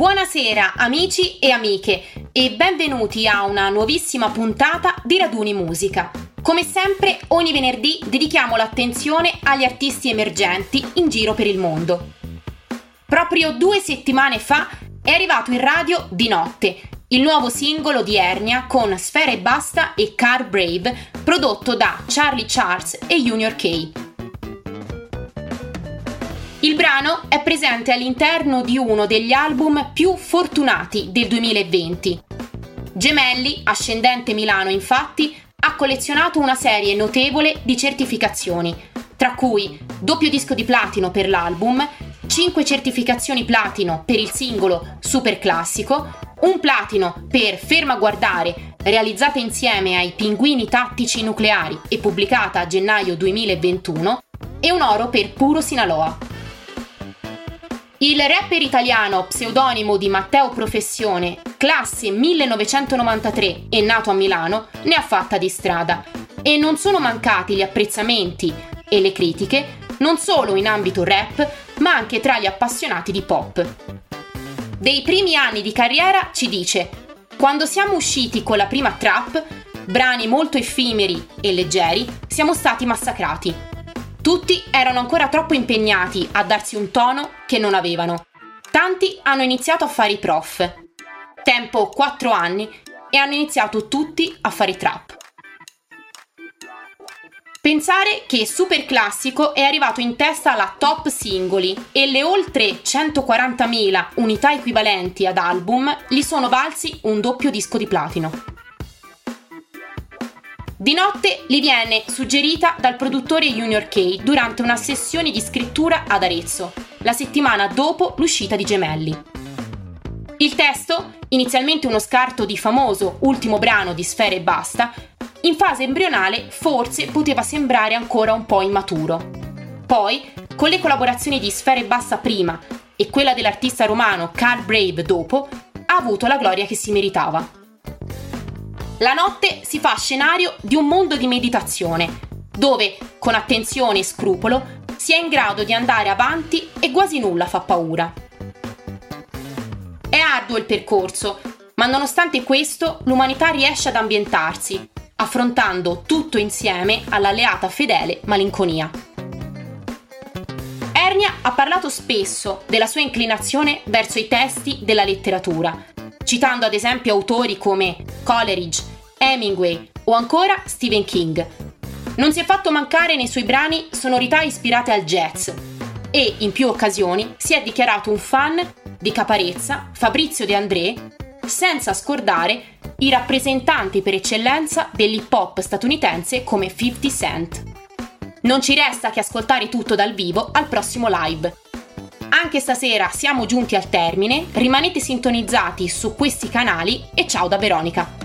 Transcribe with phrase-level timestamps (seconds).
[0.00, 6.10] Buonasera amici e amiche e benvenuti a una nuovissima puntata di Raduni Musica.
[6.40, 12.12] Come sempre, ogni venerdì dedichiamo l'attenzione agli artisti emergenti in giro per il mondo.
[13.04, 14.70] Proprio due settimane fa
[15.02, 19.92] è arrivato in radio Di Notte, il nuovo singolo di Ernia con Sfera e Basta
[19.92, 24.09] e Car Brave, prodotto da Charlie Charles e Junior K.
[26.62, 32.20] Il brano è presente all'interno di uno degli album più fortunati del 2020.
[32.92, 38.76] Gemelli, ascendente Milano infatti, ha collezionato una serie notevole di certificazioni,
[39.16, 41.88] tra cui doppio disco di platino per l'album,
[42.26, 49.96] 5 certificazioni platino per il singolo Super Classico, un platino per Ferma guardare, realizzata insieme
[49.96, 54.18] ai Pinguini Tattici Nucleari e pubblicata a gennaio 2021,
[54.60, 56.29] e un oro per Puro Sinaloa.
[58.02, 65.02] Il rapper italiano pseudonimo di Matteo Professione, classe 1993 e nato a Milano, ne ha
[65.02, 66.02] fatta di strada
[66.40, 68.54] e non sono mancati gli apprezzamenti
[68.88, 71.46] e le critiche non solo in ambito rap,
[71.80, 73.66] ma anche tra gli appassionati di pop.
[74.78, 76.88] Dei primi anni di carriera ci dice:
[77.36, 79.44] Quando siamo usciti con la prima trap,
[79.84, 83.69] brani molto effimeri e leggeri, siamo stati massacrati.
[84.22, 88.26] Tutti erano ancora troppo impegnati a darsi un tono che non avevano.
[88.70, 90.74] Tanti hanno iniziato a fare i prof.
[91.42, 92.68] Tempo 4 anni
[93.08, 95.16] e hanno iniziato tutti a fare trap.
[97.62, 104.06] Pensare che Super Classico è arrivato in testa alla top singoli e le oltre 140.000
[104.16, 108.49] unità equivalenti ad album gli sono valsi un doppio disco di platino.
[110.82, 116.22] Di notte gli viene suggerita dal produttore Junior K durante una sessione di scrittura ad
[116.22, 119.14] Arezzo, la settimana dopo l'uscita di Gemelli.
[120.38, 124.94] Il testo, inizialmente uno scarto di famoso ultimo brano di Sfere e Basta,
[125.42, 129.28] in fase embrionale forse poteva sembrare ancora un po' immaturo.
[129.84, 132.58] Poi, con le collaborazioni di Sfere e Basta prima
[132.96, 135.46] e quella dell'artista romano Carl Brave dopo,
[135.84, 137.59] ha avuto la gloria che si meritava.
[139.02, 142.18] La notte si fa scenario di un mondo di meditazione,
[142.50, 147.46] dove, con attenzione e scrupolo, si è in grado di andare avanti e quasi nulla
[147.46, 148.12] fa paura.
[150.06, 151.40] È arduo il percorso,
[151.76, 158.90] ma nonostante questo l'umanità riesce ad ambientarsi, affrontando tutto insieme all'alleata fedele malinconia.
[160.92, 165.86] Ernia ha parlato spesso della sua inclinazione verso i testi della letteratura,
[166.30, 168.84] citando ad esempio autori come Coleridge,
[169.18, 171.44] Hemingway o ancora Stephen King.
[172.18, 175.50] Non si è fatto mancare nei suoi brani sonorità ispirate al jazz
[176.12, 178.64] e in più occasioni si è dichiarato un fan
[179.00, 186.72] di Caparezza, Fabrizio De André, senza scordare i rappresentanti per eccellenza dell'hip hop statunitense come
[186.72, 187.62] 50 Cent.
[188.42, 191.69] Non ci resta che ascoltare tutto dal vivo al prossimo live.
[192.32, 198.19] Anche stasera siamo giunti al termine, rimanete sintonizzati su questi canali e ciao da Veronica.